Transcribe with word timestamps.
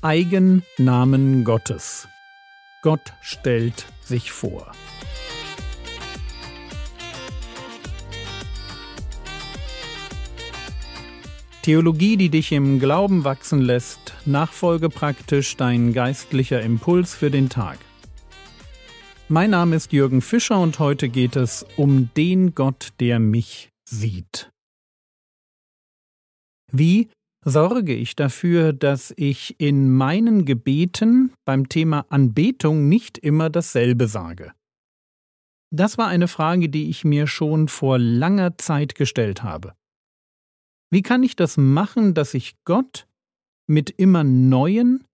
Eigennamen 0.00 1.42
Gottes. 1.42 2.06
Gott 2.82 3.14
stellt 3.20 3.86
sich 4.04 4.30
vor. 4.30 4.70
Theologie, 11.62 12.16
die 12.16 12.28
dich 12.28 12.52
im 12.52 12.78
Glauben 12.78 13.24
wachsen 13.24 13.60
lässt, 13.60 14.14
nachfolge 14.24 14.88
praktisch 14.88 15.56
dein 15.56 15.92
geistlicher 15.92 16.62
Impuls 16.62 17.16
für 17.16 17.32
den 17.32 17.48
Tag. 17.48 17.78
Mein 19.28 19.50
Name 19.50 19.74
ist 19.74 19.92
Jürgen 19.92 20.22
Fischer 20.22 20.60
und 20.60 20.78
heute 20.78 21.08
geht 21.08 21.34
es 21.34 21.66
um 21.76 22.10
den 22.16 22.54
Gott, 22.54 22.90
der 23.00 23.18
mich 23.18 23.70
sieht. 23.84 24.52
Wie 26.70 27.08
sorge 27.48 27.94
ich 27.94 28.16
dafür, 28.16 28.72
dass 28.72 29.12
ich 29.16 29.58
in 29.58 29.90
meinen 29.90 30.44
Gebeten 30.44 31.32
beim 31.44 31.68
Thema 31.68 32.06
Anbetung 32.10 32.88
nicht 32.88 33.18
immer 33.18 33.50
dasselbe 33.50 34.08
sage? 34.08 34.52
Das 35.70 35.98
war 35.98 36.08
eine 36.08 36.28
Frage, 36.28 36.68
die 36.68 36.88
ich 36.88 37.04
mir 37.04 37.26
schon 37.26 37.68
vor 37.68 37.98
langer 37.98 38.56
Zeit 38.56 38.94
gestellt 38.94 39.42
habe. 39.42 39.74
Wie 40.90 41.02
kann 41.02 41.22
ich 41.22 41.36
das 41.36 41.56
machen, 41.56 42.14
dass 42.14 42.32
ich 42.32 42.56
Gott 42.64 43.06
mit 43.68 43.90
immer 43.90 44.24
neuen 44.24 45.04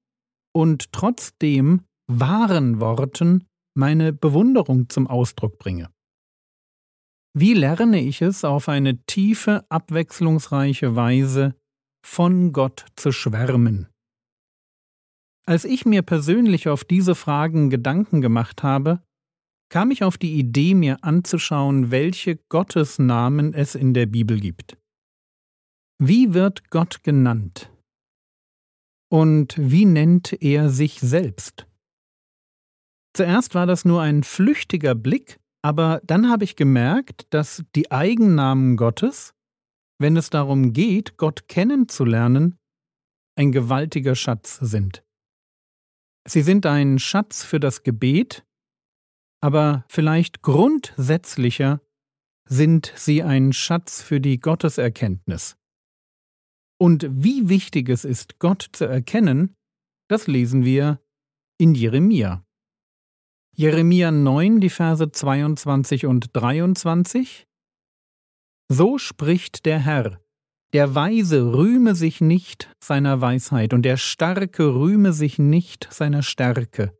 und 0.54 0.92
trotzdem 0.92 1.82
wahren 2.06 2.80
Worten 2.80 3.44
meine 3.76 4.12
Bewunderung 4.12 4.88
zum 4.88 5.08
Ausdruck 5.08 5.58
bringe? 5.58 5.90
Wie 7.36 7.54
lerne 7.54 8.00
ich 8.00 8.22
es 8.22 8.44
auf 8.44 8.68
eine 8.68 9.04
tiefe, 9.06 9.64
abwechslungsreiche 9.68 10.94
Weise 10.94 11.56
von 12.04 12.52
Gott 12.52 12.84
zu 12.96 13.12
schwärmen? 13.12 13.88
Als 15.46 15.64
ich 15.64 15.84
mir 15.84 16.02
persönlich 16.02 16.68
auf 16.68 16.84
diese 16.84 17.14
Fragen 17.14 17.70
Gedanken 17.70 18.20
gemacht 18.20 18.62
habe, 18.62 19.02
kam 19.70 19.90
ich 19.90 20.04
auf 20.04 20.16
die 20.18 20.38
Idee, 20.38 20.74
mir 20.74 21.02
anzuschauen, 21.02 21.90
welche 21.90 22.36
Gottesnamen 22.48 23.52
es 23.54 23.74
in 23.74 23.94
der 23.94 24.06
Bibel 24.06 24.38
gibt. 24.38 24.76
Wie 25.98 26.34
wird 26.34 26.70
Gott 26.70 27.02
genannt? 27.02 27.70
Und 29.10 29.54
wie 29.58 29.84
nennt 29.84 30.42
er 30.42 30.70
sich 30.70 31.00
selbst? 31.00 31.66
Zuerst 33.16 33.54
war 33.54 33.66
das 33.66 33.84
nur 33.84 34.02
ein 34.02 34.22
flüchtiger 34.22 34.94
Blick, 34.94 35.38
aber 35.62 36.00
dann 36.04 36.30
habe 36.30 36.44
ich 36.44 36.56
gemerkt, 36.56 37.26
dass 37.30 37.64
die 37.74 37.90
Eigennamen 37.90 38.76
Gottes, 38.76 39.33
wenn 39.98 40.16
es 40.16 40.30
darum 40.30 40.72
geht, 40.72 41.16
Gott 41.16 41.48
kennenzulernen, 41.48 42.58
ein 43.36 43.52
gewaltiger 43.52 44.14
Schatz 44.14 44.56
sind. 44.56 45.04
Sie 46.26 46.42
sind 46.42 46.66
ein 46.66 46.98
Schatz 46.98 47.44
für 47.44 47.60
das 47.60 47.82
Gebet, 47.82 48.46
aber 49.42 49.84
vielleicht 49.88 50.42
grundsätzlicher 50.42 51.80
sind 52.48 52.92
sie 52.96 53.22
ein 53.22 53.52
Schatz 53.52 54.02
für 54.02 54.20
die 54.20 54.38
Gotteserkenntnis. 54.38 55.56
Und 56.78 57.06
wie 57.10 57.48
wichtig 57.48 57.88
es 57.88 58.04
ist, 58.04 58.38
Gott 58.38 58.68
zu 58.72 58.84
erkennen, 58.84 59.54
das 60.08 60.26
lesen 60.26 60.64
wir 60.64 61.00
in 61.58 61.74
Jeremia. 61.74 62.44
Jeremia 63.56 64.10
9, 64.10 64.60
die 64.60 64.70
Verse 64.70 65.10
22 65.10 66.06
und 66.06 66.34
23. 66.34 67.46
So 68.68 68.98
spricht 68.98 69.66
der 69.66 69.78
Herr, 69.78 70.20
der 70.72 70.94
Weise 70.94 71.52
rühme 71.52 71.94
sich 71.94 72.20
nicht 72.20 72.74
seiner 72.82 73.20
Weisheit 73.20 73.72
und 73.72 73.82
der 73.82 73.96
Starke 73.96 74.74
rühme 74.74 75.12
sich 75.12 75.38
nicht 75.38 75.86
seiner 75.92 76.22
Stärke. 76.22 76.98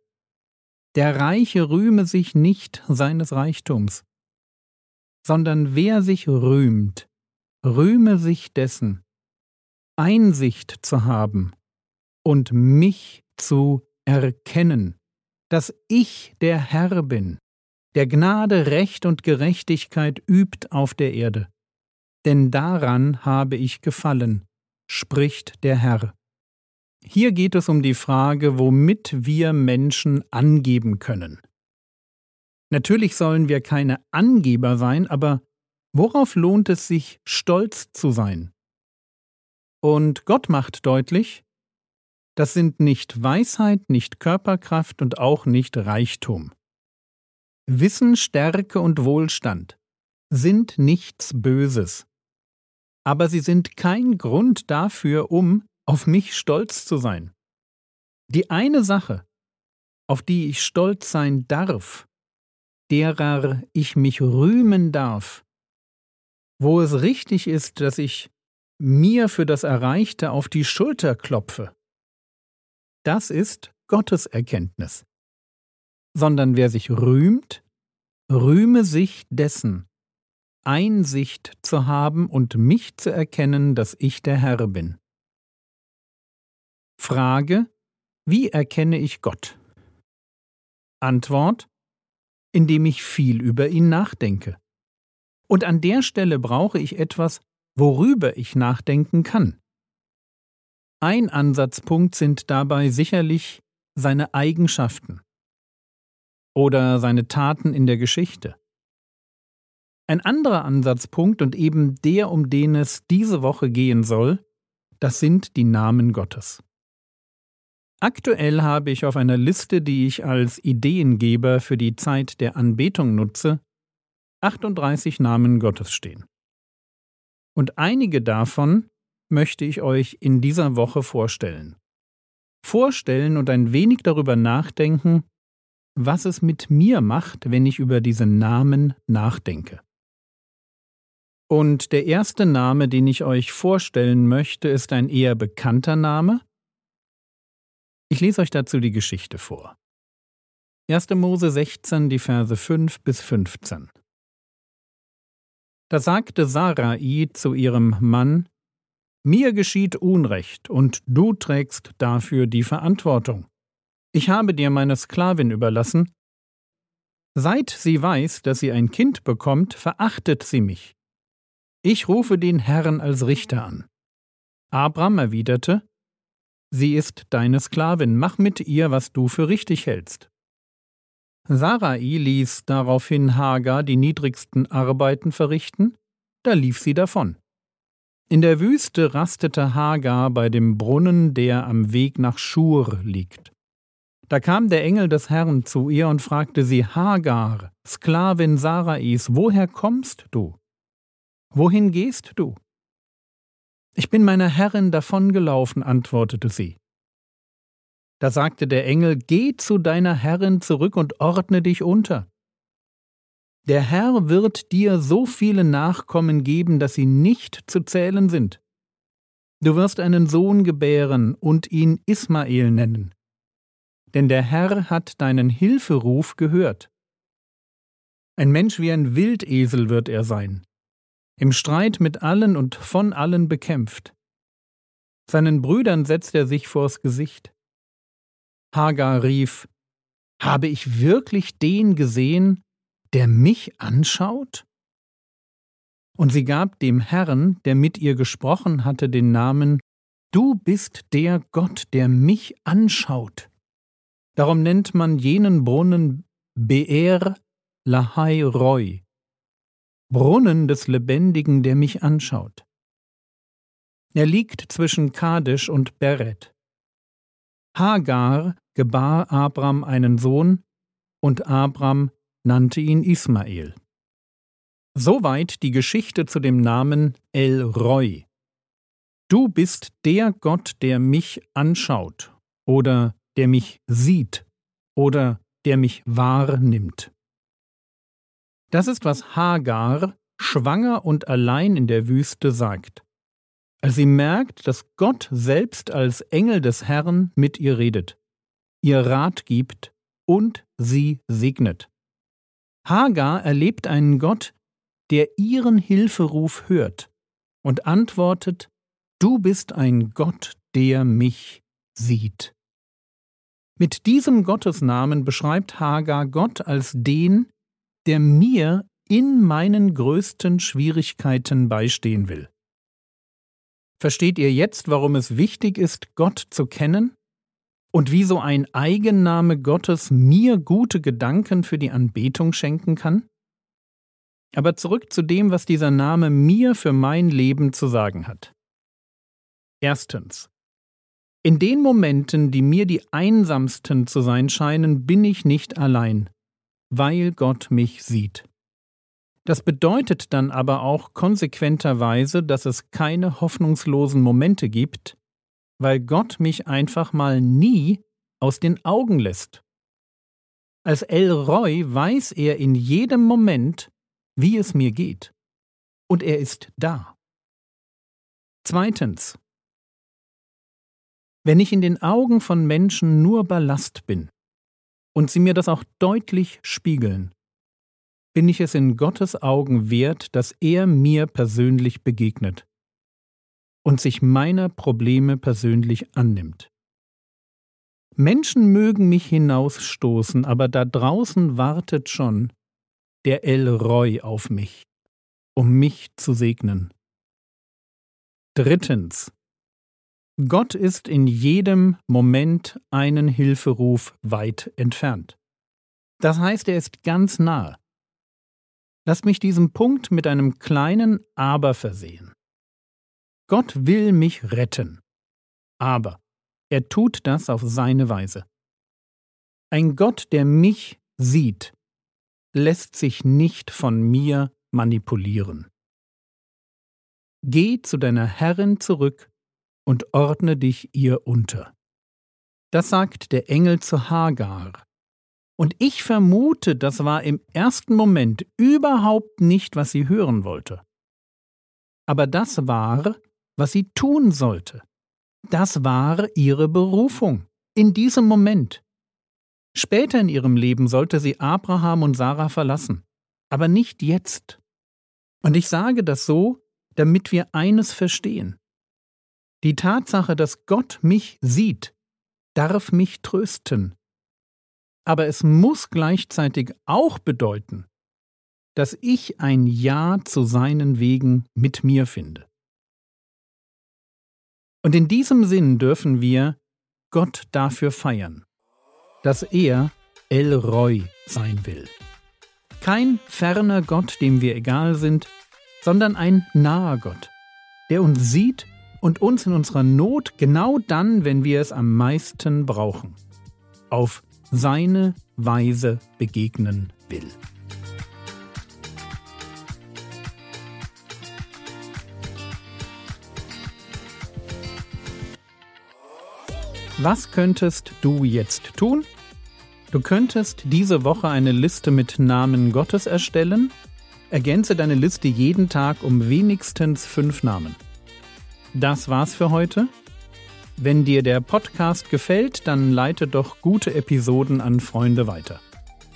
Der 0.95 1.17
Reiche 1.17 1.69
rühme 1.71 2.07
sich 2.07 2.37
nicht 2.37 2.85
seines 2.87 3.33
Reichtums, 3.33 4.05
sondern 5.27 5.75
wer 5.75 6.03
sich 6.03 6.29
rühmt, 6.29 7.09
rühme 7.67 8.19
sich 8.19 8.53
dessen, 8.53 9.03
Einsicht 9.97 10.77
zu 10.83 11.05
haben 11.05 11.53
und 12.25 12.53
mich 12.53 13.25
zu 13.37 13.83
erkennen, 14.05 14.97
dass 15.51 15.75
ich 15.89 16.35
der 16.41 16.59
Herr 16.59 17.03
bin, 17.03 17.39
der 17.95 18.07
Gnade, 18.07 18.67
Recht 18.67 19.07
und 19.07 19.23
Gerechtigkeit 19.23 20.23
übt 20.29 20.71
auf 20.71 20.95
der 20.95 21.15
Erde. 21.15 21.49
Denn 22.25 22.51
daran 22.51 23.25
habe 23.25 23.57
ich 23.57 23.81
gefallen, 23.81 24.47
spricht 24.91 25.63
der 25.63 25.77
Herr. 25.77 26.15
Hier 27.05 27.33
geht 27.33 27.55
es 27.55 27.69
um 27.69 27.83
die 27.83 27.95
Frage, 27.95 28.59
womit 28.59 29.27
wir 29.27 29.53
Menschen 29.53 30.25
angeben 30.31 30.99
können. 30.99 31.41
Natürlich 32.71 33.15
sollen 33.15 33.49
wir 33.49 33.61
keine 33.61 34.03
Angeber 34.11 34.79
sein, 34.79 35.07
aber 35.07 35.43
worauf 35.95 36.35
lohnt 36.35 36.71
es 36.71 36.89
sich, 36.89 37.21
stolz 37.25 37.93
zu 37.93 38.11
sein? 38.11 38.53
Und 39.83 40.25
Gott 40.25 40.49
macht 40.49 40.87
deutlich, 40.87 41.45
das 42.37 42.55
sind 42.55 42.81
nicht 42.81 43.23
Weisheit, 43.23 43.89
nicht 43.91 44.19
Körperkraft 44.19 45.03
und 45.03 45.19
auch 45.19 45.47
nicht 45.47 45.77
Reichtum. 45.77 46.53
Wissen, 47.67 48.17
Stärke 48.17 48.81
und 48.81 49.05
Wohlstand 49.05 49.79
sind 50.31 50.79
nichts 50.79 51.33
Böses. 51.35 52.07
Aber 53.05 53.29
sie 53.29 53.41
sind 53.41 53.77
kein 53.77 54.19
Grund 54.19 54.71
dafür, 54.71 55.31
um 55.31 55.67
auf 55.87 56.07
mich 56.07 56.37
stolz 56.37 56.87
zu 56.87 56.97
sein. 56.97 57.35
Die 58.29 58.51
eine 58.51 58.83
Sache, 58.83 59.27
auf 60.09 60.23
die 60.23 60.49
ich 60.49 60.63
stolz 60.63 61.11
sein 61.11 61.47
darf, 61.47 62.09
derer 62.91 63.63
ich 63.73 63.97
mich 63.97 64.21
rühmen 64.21 64.93
darf, 64.93 65.45
wo 66.59 66.81
es 66.81 67.03
richtig 67.03 67.47
ist, 67.47 67.81
dass 67.81 67.99
ich 67.99 68.31
mir 68.81 69.29
für 69.29 69.47
das 69.47 69.63
Erreichte 69.63 70.31
auf 70.31 70.49
die 70.49 70.65
Schulter 70.65 71.15
klopfe. 71.15 71.75
Das 73.05 73.31
ist 73.31 73.73
Gottes 73.87 74.27
Erkenntnis. 74.27 75.05
Sondern 76.17 76.57
wer 76.57 76.71
sich 76.71 76.91
rühmt, 76.91 77.65
rühme 78.31 78.85
sich 78.85 79.27
dessen, 79.31 79.89
Einsicht 80.65 81.53
zu 81.63 81.87
haben 81.87 82.29
und 82.29 82.57
mich 82.57 82.97
zu 82.97 83.11
erkennen, 83.11 83.75
dass 83.75 83.97
ich 83.99 84.23
der 84.23 84.37
Herr 84.37 84.67
bin. 84.67 84.99
Frage, 87.01 87.67
wie 88.27 88.49
erkenne 88.49 88.99
ich 88.99 89.21
Gott? 89.21 89.59
Antwort, 91.01 91.69
indem 92.53 92.87
ich 92.87 93.03
viel 93.03 93.43
über 93.43 93.69
ihn 93.69 93.89
nachdenke. 93.89 94.59
Und 95.49 95.65
an 95.65 95.81
der 95.81 96.03
Stelle 96.03 96.39
brauche 96.39 96.79
ich 96.79 96.99
etwas 96.99 97.41
worüber 97.77 98.37
ich 98.37 98.57
nachdenken 98.57 99.23
kann. 99.23 99.61
Ein 101.01 101.29
Ansatzpunkt 101.29 102.15
sind 102.15 102.51
dabei 102.51 102.91
sicherlich 102.91 103.63
seine 103.95 104.33
Eigenschaften 104.33 105.21
oder 106.55 106.99
seine 106.99 107.29
Taten 107.29 107.75
in 107.75 107.87
der 107.87 107.97
Geschichte. 107.97 108.57
Ein 110.07 110.21
anderer 110.21 110.65
Ansatzpunkt 110.65 111.41
und 111.41 111.55
eben 111.55 111.95
der, 112.03 112.31
um 112.31 112.51
den 112.51 112.75
es 112.75 113.07
diese 113.07 113.43
Woche 113.43 113.71
gehen 113.71 114.05
soll, 114.05 114.45
das 115.01 115.19
sind 115.19 115.57
die 115.57 115.65
Namen 115.65 116.13
Gottes. 116.13 116.63
Aktuell 118.01 118.61
habe 118.61 118.91
ich 118.91 119.07
auf 119.07 119.17
einer 119.17 119.39
Liste, 119.39 119.81
die 119.81 120.07
ich 120.07 120.27
als 120.27 120.63
Ideengeber 120.63 121.61
für 121.61 121.79
die 121.79 121.97
Zeit 121.97 122.41
der 122.41 122.57
Anbetung 122.57 123.15
nutze, 123.15 123.61
38 124.43 125.21
Namen 125.21 125.59
Gottes 125.59 125.91
stehen. 125.91 126.27
Und 127.57 127.79
einige 127.79 128.21
davon 128.21 128.91
möchte 129.31 129.65
ich 129.65 129.81
euch 129.81 130.19
in 130.21 130.43
dieser 130.43 130.77
Woche 130.77 131.03
vorstellen. 131.03 131.77
Vorstellen 132.63 133.39
und 133.39 133.49
ein 133.49 133.73
wenig 133.73 134.03
darüber 134.03 134.37
nachdenken, 134.37 135.25
was 135.95 136.27
es 136.27 136.43
mit 136.43 136.69
mir 136.69 137.01
macht, 137.01 137.51
wenn 137.51 137.65
ich 137.65 137.79
über 137.79 138.03
diese 138.03 138.27
Namen 138.27 138.95
nachdenke. 139.07 139.81
Und 141.55 141.93
der 141.93 142.07
erste 142.07 142.47
Name, 142.47 142.89
den 142.89 143.07
ich 143.07 143.23
euch 143.23 143.53
vorstellen 143.53 144.27
möchte, 144.27 144.67
ist 144.67 144.93
ein 144.93 145.09
eher 145.09 145.37
bekannter 145.37 145.95
Name. 145.95 146.41
Ich 148.09 148.21
lese 148.21 148.43
euch 148.43 148.51
dazu 148.51 148.81
die 148.81 148.91
Geschichte 148.91 149.39
vor. 149.39 149.79
1. 150.91 151.11
Mose 151.11 151.53
16, 151.53 152.09
die 152.09 152.19
Verse 152.19 152.57
5 152.57 153.03
bis 153.03 153.21
15. 153.21 153.89
Da 155.93 156.01
sagte 156.01 156.47
Sarai 156.47 157.29
zu 157.33 157.55
ihrem 157.55 157.99
Mann, 158.01 158.49
Mir 159.25 159.53
geschieht 159.53 159.95
Unrecht, 159.95 160.69
und 160.69 161.05
du 161.07 161.35
trägst 161.35 161.93
dafür 161.99 162.49
die 162.49 162.65
Verantwortung. 162.65 163.47
Ich 164.13 164.29
habe 164.29 164.55
dir 164.55 164.71
meine 164.71 164.97
Sklavin 164.97 165.53
überlassen. 165.53 166.13
Seit 167.39 167.71
sie 167.71 168.03
weiß, 168.03 168.43
dass 168.43 168.59
sie 168.59 168.73
ein 168.73 168.91
Kind 168.91 169.23
bekommt, 169.23 169.75
verachtet 169.75 170.43
sie 170.43 170.61
mich. 170.61 170.97
Ich 171.87 172.09
rufe 172.09 172.39
den 172.39 172.61
Herrn 172.61 173.03
als 173.03 173.27
Richter 173.27 173.63
an. 173.63 173.85
Abram 174.71 175.19
erwiderte, 175.19 175.87
sie 176.71 176.95
ist 176.95 177.25
deine 177.29 177.61
Sklavin, 177.61 178.17
mach 178.17 178.39
mit 178.39 178.61
ihr, 178.61 178.91
was 178.91 179.13
du 179.13 179.29
für 179.29 179.49
richtig 179.49 179.85
hältst. 179.85 180.31
Sarai 181.47 181.99
ließ 181.99 182.65
daraufhin 182.65 183.37
Hagar 183.37 183.83
die 183.83 183.97
niedrigsten 183.97 184.65
Arbeiten 184.71 185.31
verrichten, 185.31 185.95
da 186.43 186.55
lief 186.55 186.79
sie 186.79 186.95
davon. 186.95 187.37
In 188.31 188.41
der 188.41 188.61
Wüste 188.61 189.13
rastete 189.13 189.75
Hagar 189.75 190.31
bei 190.31 190.49
dem 190.49 190.79
Brunnen, 190.79 191.35
der 191.35 191.67
am 191.67 191.93
Weg 191.93 192.19
nach 192.19 192.39
Schur 192.39 192.99
liegt. 193.05 193.53
Da 194.31 194.41
kam 194.41 194.71
der 194.71 194.85
Engel 194.85 195.11
des 195.11 195.29
Herrn 195.29 195.67
zu 195.67 195.91
ihr 195.91 196.09
und 196.09 196.23
fragte 196.23 196.65
sie, 196.65 196.87
Hagar, 196.87 197.73
Sklavin 197.87 198.57
Sarais, 198.57 199.35
woher 199.35 199.69
kommst 199.69 200.25
du? 200.31 200.57
Wohin 201.57 201.93
gehst 201.93 202.33
du? 202.35 202.57
Ich 203.95 204.11
bin 204.11 204.25
meiner 204.25 204.49
Herrin 204.49 204.91
davongelaufen, 204.91 205.85
antwortete 205.85 206.49
sie. 206.49 206.79
Da 208.19 208.33
sagte 208.33 208.67
der 208.67 208.87
Engel, 208.87 209.17
Geh 209.17 209.57
zu 209.57 209.79
deiner 209.79 210.15
Herrin 210.15 210.61
zurück 210.61 210.97
und 210.97 211.21
ordne 211.21 211.63
dich 211.63 211.83
unter. 211.83 212.29
Der 213.69 213.83
Herr 213.83 214.29
wird 214.29 214.73
dir 214.73 214.99
so 214.99 215.27
viele 215.27 215.63
Nachkommen 215.63 216.43
geben, 216.43 216.81
dass 216.81 216.95
sie 216.95 217.07
nicht 217.07 217.71
zu 217.71 217.85
zählen 217.85 218.29
sind. 218.29 218.61
Du 219.61 219.77
wirst 219.77 220.01
einen 220.01 220.27
Sohn 220.27 220.65
gebären 220.65 221.35
und 221.35 221.71
ihn 221.71 222.01
Ismael 222.05 222.73
nennen. 222.73 223.15
Denn 224.13 224.29
der 224.29 224.43
Herr 224.43 224.91
hat 224.91 225.21
deinen 225.21 225.49
Hilferuf 225.51 226.37
gehört. 226.37 226.91
Ein 228.37 228.51
Mensch 228.51 228.81
wie 228.81 228.91
ein 228.91 229.15
Wildesel 229.15 229.89
wird 229.89 230.09
er 230.09 230.25
sein, 230.25 230.67
im 231.39 231.53
Streit 231.53 232.01
mit 232.01 232.23
allen 232.23 232.57
und 232.57 232.75
von 232.75 233.13
allen 233.13 233.49
bekämpft. 233.49 234.15
Seinen 235.31 235.63
Brüdern 235.63 236.05
setzt 236.05 236.35
er 236.35 236.47
sich 236.47 236.69
vors 236.69 237.01
Gesicht. 237.03 237.53
Hagar 238.75 239.23
rief, 239.23 239.69
Habe 240.41 240.67
ich 240.67 241.01
wirklich 241.01 241.59
den 241.59 241.95
gesehen, 241.95 242.63
der 243.13 243.27
mich 243.27 243.81
anschaut? 243.81 244.65
Und 246.17 246.31
sie 246.31 246.45
gab 246.45 246.79
dem 246.81 247.01
Herrn, 247.01 247.61
der 247.65 247.75
mit 247.75 247.99
ihr 247.99 248.15
gesprochen 248.15 248.85
hatte, 248.85 249.09
den 249.09 249.33
Namen 249.33 249.81
Du 250.33 250.57
bist 250.57 251.13
der 251.13 251.41
Gott, 251.53 251.85
der 251.93 252.09
mich 252.09 252.57
anschaut. 252.65 253.51
Darum 254.37 254.63
nennt 254.65 254.93
man 254.93 255.19
jenen 255.19 255.65
Brunnen 255.65 256.25
Beer 256.59 257.37
Lahai 257.87 258.45
Roy, 258.45 259.04
Brunnen 260.13 260.69
des 260.69 260.87
Lebendigen, 260.87 261.63
der 261.63 261.75
mich 261.75 262.03
anschaut. 262.03 262.65
Er 264.15 264.27
liegt 264.27 264.73
zwischen 264.73 265.13
Kadesh 265.13 265.69
und 265.69 265.99
Beret. 265.99 266.55
Hagar 267.77 268.57
gebar 268.75 269.33
Abram 269.33 269.83
einen 269.83 270.19
Sohn, 270.19 270.63
und 271.23 271.47
Abram 271.47 272.11
nannte 272.45 272.81
ihn 272.81 273.03
Ismael. 273.03 273.75
Soweit 274.97 275.63
die 275.63 275.71
Geschichte 275.71 276.27
zu 276.27 276.39
dem 276.39 276.61
Namen 276.61 277.15
El 277.33 277.63
Roy. 277.63 278.27
Du 279.31 279.49
bist 279.49 279.93
der 280.05 280.33
Gott, 280.33 280.73
der 280.83 280.99
mich 280.99 281.41
anschaut 281.55 282.33
oder 282.67 283.17
der 283.37 283.49
mich 283.49 283.81
sieht 283.87 284.47
oder 284.95 285.41
der 285.65 285.79
mich 285.79 286.03
wahrnimmt. 286.05 287.11
Das 288.75 288.89
ist, 288.89 289.05
was 289.05 289.37
Hagar, 289.37 290.19
schwanger 290.37 291.05
und 291.05 291.29
allein 291.29 291.77
in 291.77 291.87
der 291.87 292.09
Wüste, 292.09 292.51
sagt, 292.51 293.05
als 293.81 293.95
sie 293.95 294.05
merkt, 294.05 294.67
dass 294.67 294.97
Gott 294.97 295.29
selbst 295.31 295.93
als 295.93 296.23
Engel 296.23 296.61
des 296.61 296.89
Herrn 296.89 297.31
mit 297.37 297.61
ihr 297.61 297.79
redet, 297.79 298.19
ihr 298.83 299.07
Rat 299.07 299.47
gibt 299.47 299.95
und 300.27 300.67
sie 300.77 301.21
segnet. 301.29 301.89
Hagar 302.85 303.45
erlebt 303.45 303.87
einen 303.87 304.19
Gott, 304.19 304.55
der 305.13 305.39
ihren 305.39 305.79
Hilferuf 305.79 306.69
hört 306.69 307.13
und 307.65 307.87
antwortet, 307.87 308.71
Du 309.21 309.39
bist 309.39 309.73
ein 309.73 310.11
Gott, 310.11 310.55
der 310.75 311.05
mich 311.05 311.63
sieht. 311.97 312.57
Mit 313.79 314.07
diesem 314.07 314.43
Gottesnamen 314.43 315.25
beschreibt 315.25 315.79
Hagar 315.79 316.27
Gott 316.27 316.61
als 316.67 316.91
den, 316.97 317.47
der 318.07 318.21
mir 318.21 318.85
in 319.09 319.43
meinen 319.43 319.95
größten 319.95 320.61
Schwierigkeiten 320.61 321.69
beistehen 321.69 322.29
will. 322.29 322.49
Versteht 324.01 324.39
ihr 324.39 324.53
jetzt, 324.53 324.89
warum 324.89 325.17
es 325.17 325.37
wichtig 325.37 325.79
ist, 325.79 326.15
Gott 326.15 326.47
zu 326.51 326.67
kennen? 326.67 327.15
Und 327.93 328.11
wie 328.11 328.25
so 328.25 328.41
ein 328.41 328.67
Eigenname 328.75 329.59
Gottes 329.59 330.11
mir 330.11 330.59
gute 330.59 331.01
Gedanken 331.01 331.63
für 331.63 331.79
die 331.79 331.91
Anbetung 331.91 332.53
schenken 332.53 332.97
kann? 332.97 333.29
Aber 334.57 334.77
zurück 334.77 335.13
zu 335.13 335.23
dem, 335.23 335.51
was 335.51 335.65
dieser 335.65 335.91
Name 335.91 336.29
mir 336.29 336.75
für 336.75 336.93
mein 336.93 337.31
Leben 337.31 337.73
zu 337.73 337.87
sagen 337.87 338.27
hat. 338.27 338.53
Erstens. 339.81 340.51
In 341.43 341.59
den 341.59 341.83
Momenten, 341.83 342.51
die 342.51 342.63
mir 342.63 342.87
die 342.87 343.03
einsamsten 343.13 344.07
zu 344.07 344.23
sein 344.23 344.49
scheinen, 344.49 345.07
bin 345.07 345.25
ich 345.25 345.45
nicht 345.45 345.79
allein, 345.79 346.31
weil 346.99 347.33
Gott 347.33 347.71
mich 347.71 348.05
sieht. 348.05 348.45
Das 349.45 349.63
bedeutet 349.63 350.33
dann 350.33 350.51
aber 350.51 350.83
auch 350.83 351.13
konsequenterweise, 351.13 352.43
dass 352.43 352.65
es 352.65 352.91
keine 352.91 353.41
hoffnungslosen 353.41 354.23
Momente 354.23 354.69
gibt, 354.69 355.19
weil 355.79 356.01
Gott 356.01 356.41
mich 356.41 356.67
einfach 356.67 357.13
mal 357.13 357.41
nie 357.41 358.03
aus 358.41 358.59
den 358.59 358.83
Augen 358.85 359.19
lässt. 359.19 359.63
Als 360.83 361.03
El 361.03 361.31
Roy 361.31 361.85
weiß 361.87 362.33
er 362.33 362.59
in 362.59 362.75
jedem 362.75 363.23
Moment, 363.25 363.91
wie 364.37 364.57
es 364.57 364.75
mir 364.75 364.93
geht. 364.93 365.35
Und 366.09 366.23
er 366.23 366.39
ist 366.39 366.71
da. 366.77 367.17
Zweitens. 368.65 369.39
Wenn 371.45 371.61
ich 371.61 371.73
in 371.73 371.83
den 371.83 372.01
Augen 372.01 372.41
von 372.41 372.67
Menschen 372.67 373.23
nur 373.23 373.45
Ballast 373.45 374.07
bin 374.07 374.31
und 375.15 375.31
sie 375.31 375.41
mir 375.41 375.55
das 375.55 375.69
auch 375.69 375.85
deutlich 375.99 376.61
spiegeln, 376.63 377.33
bin 378.35 378.49
ich 378.49 378.61
es 378.61 378.75
in 378.75 378.97
Gottes 378.97 379.41
Augen 379.41 379.91
wert, 379.91 380.35
dass 380.35 380.55
er 380.61 380.87
mir 380.87 381.27
persönlich 381.27 382.03
begegnet 382.03 382.67
und 383.87 384.01
sich 384.01 384.23
meiner 384.23 384.69
Probleme 384.69 385.37
persönlich 385.37 386.17
annimmt. 386.17 386.71
Menschen 388.17 388.67
mögen 388.73 389.09
mich 389.09 389.27
hinausstoßen, 389.27 390.45
aber 390.45 390.69
da 390.69 390.85
draußen 390.85 391.57
wartet 391.57 392.09
schon 392.09 392.53
der 393.25 393.45
El 393.45 393.69
Roy 393.69 394.21
auf 394.21 394.51
mich, 394.51 394.85
um 395.57 395.71
mich 395.73 396.11
zu 396.17 396.33
segnen. 396.33 396.93
Drittens. 398.57 399.33
Gott 400.37 400.75
ist 400.75 401.07
in 401.07 401.29
jedem 401.29 401.97
Moment 402.09 402.81
einen 402.91 403.29
Hilferuf 403.29 404.19
weit 404.23 404.73
entfernt. 404.77 405.39
Das 406.21 406.39
heißt, 406.39 406.69
er 406.69 406.77
ist 406.77 407.05
ganz 407.05 407.39
nahe. 407.39 407.79
Lass 409.07 409.23
mich 409.25 409.39
diesen 409.39 409.73
Punkt 409.73 410.11
mit 410.11 410.27
einem 410.27 410.59
kleinen 410.59 411.21
Aber 411.37 411.75
versehen. 411.75 412.33
Gott 413.49 413.87
will 413.87 414.13
mich 414.13 414.51
retten, 414.51 415.01
aber 415.79 416.21
er 416.71 416.89
tut 416.89 417.27
das 417.27 417.49
auf 417.49 417.63
seine 417.63 418.09
Weise. 418.09 418.47
Ein 419.71 419.95
Gott, 419.95 420.33
der 420.33 420.45
mich 420.45 420.99
sieht, 421.17 421.75
lässt 422.55 422.97
sich 422.97 423.25
nicht 423.25 423.71
von 423.71 424.03
mir 424.03 424.53
manipulieren. 424.73 425.69
Geh 427.45 427.83
zu 427.83 427.99
deiner 427.99 428.27
Herrin 428.27 428.81
zurück 428.81 429.31
und 429.87 430.13
ordne 430.13 430.57
dich 430.57 430.91
ihr 430.93 431.27
unter. 431.27 431.75
Das 432.73 432.89
sagt 432.89 433.33
der 433.33 433.51
Engel 433.51 433.81
zu 433.81 434.11
Hagar, 434.11 434.85
und 435.57 435.77
ich 435.79 436.03
vermute, 436.03 436.75
das 436.75 437.05
war 437.05 437.23
im 437.23 437.41
ersten 437.53 437.95
Moment 437.95 438.45
überhaupt 438.57 439.41
nicht, 439.41 439.77
was 439.77 439.93
sie 439.93 440.09
hören 440.09 440.45
wollte. 440.45 440.83
Aber 442.07 442.27
das 442.27 442.67
war, 442.67 443.17
was 443.57 443.73
sie 443.73 443.91
tun 443.95 444.33
sollte. 444.33 444.83
Das 445.49 445.85
war 445.85 446.27
ihre 446.37 446.69
Berufung, 446.69 447.47
in 447.77 447.95
diesem 447.95 448.27
Moment. 448.27 448.83
Später 449.77 450.21
in 450.21 450.29
ihrem 450.29 450.57
Leben 450.57 450.89
sollte 450.89 451.21
sie 451.21 451.39
Abraham 451.41 452.03
und 452.03 452.17
Sarah 452.17 452.49
verlassen, 452.49 453.05
aber 453.51 453.69
nicht 453.69 454.03
jetzt. 454.03 454.61
Und 455.43 455.57
ich 455.57 455.69
sage 455.69 456.03
das 456.03 456.27
so, 456.27 456.65
damit 456.95 457.33
wir 457.33 457.49
eines 457.55 457.93
verstehen. 457.93 458.57
Die 459.65 459.77
Tatsache, 459.77 460.37
dass 460.37 460.67
Gott 460.67 460.99
mich 461.01 461.39
sieht, 461.41 461.95
darf 462.53 462.93
mich 462.93 463.23
trösten, 463.23 463.95
aber 465.07 465.27
es 465.27 465.43
muss 465.43 465.89
gleichzeitig 465.89 466.75
auch 466.85 467.19
bedeuten, 467.19 467.87
dass 468.75 468.97
ich 469.01 469.41
ein 469.41 469.67
Ja 469.67 470.19
zu 470.23 470.45
seinen 470.45 470.99
Wegen 470.99 471.47
mit 471.55 471.83
mir 471.83 472.07
finde. 472.07 472.47
Und 474.83 474.95
in 474.95 475.09
diesem 475.09 475.47
Sinn 475.47 475.79
dürfen 475.79 476.21
wir 476.21 476.59
Gott 477.11 477.45
dafür 477.51 477.91
feiern, 477.91 478.45
dass 479.23 479.43
er 479.43 479.93
El 480.29 480.53
Roy 480.53 481.05
sein 481.27 481.65
will. 481.65 481.89
Kein 482.83 483.19
ferner 483.29 483.81
Gott, 483.81 484.21
dem 484.21 484.43
wir 484.43 484.57
egal 484.57 484.95
sind, 484.95 485.27
sondern 485.81 486.17
ein 486.17 486.47
naher 486.53 486.99
Gott, 486.99 487.31
der 487.89 488.03
uns 488.03 488.31
sieht 488.31 488.67
und 489.05 489.21
uns 489.21 489.45
in 489.45 489.53
unserer 489.53 489.83
Not 489.83 490.39
genau 490.39 490.79
dann, 490.79 491.27
wenn 491.27 491.45
wir 491.45 491.61
es 491.61 491.73
am 491.73 491.95
meisten 491.95 492.65
brauchen, 492.65 493.15
auf 493.91 494.23
seine 494.51 495.15
Weise 495.37 495.99
begegnen 496.17 496.91
will. 497.11 497.27
Was 506.97 507.31
könntest 507.31 507.93
du 508.01 508.25
jetzt 508.25 508.75
tun? 508.75 509.05
Du 509.91 510.01
könntest 510.01 510.63
diese 510.65 511.05
Woche 511.05 511.29
eine 511.29 511.53
Liste 511.53 511.91
mit 511.91 512.19
Namen 512.19 512.73
Gottes 512.73 513.05
erstellen. 513.05 513.71
Ergänze 514.31 514.75
deine 514.75 514.95
Liste 514.95 515.29
jeden 515.29 515.69
Tag 515.69 516.03
um 516.03 516.31
wenigstens 516.31 517.05
fünf 517.05 517.43
Namen. 517.43 517.77
Das 518.75 519.09
war's 519.09 519.35
für 519.35 519.51
heute. 519.51 519.89
Wenn 520.77 521.05
dir 521.05 521.23
der 521.23 521.41
Podcast 521.41 522.11
gefällt, 522.11 522.67
dann 522.67 522.91
leite 522.91 523.29
doch 523.29 523.61
gute 523.61 523.95
Episoden 523.95 524.61
an 524.61 524.81
Freunde 524.81 525.29
weiter. 525.29 525.61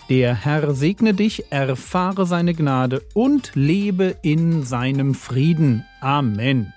Der 0.09 0.35
Herr 0.35 0.75
segne 0.75 1.15
dich, 1.15 1.53
erfahre 1.53 2.27
seine 2.27 2.55
Gnade 2.55 3.03
und 3.15 3.53
lebe 3.55 4.17
in 4.23 4.65
seinem 4.65 5.15
Frieden. 5.15 5.85
Amen. 6.01 6.73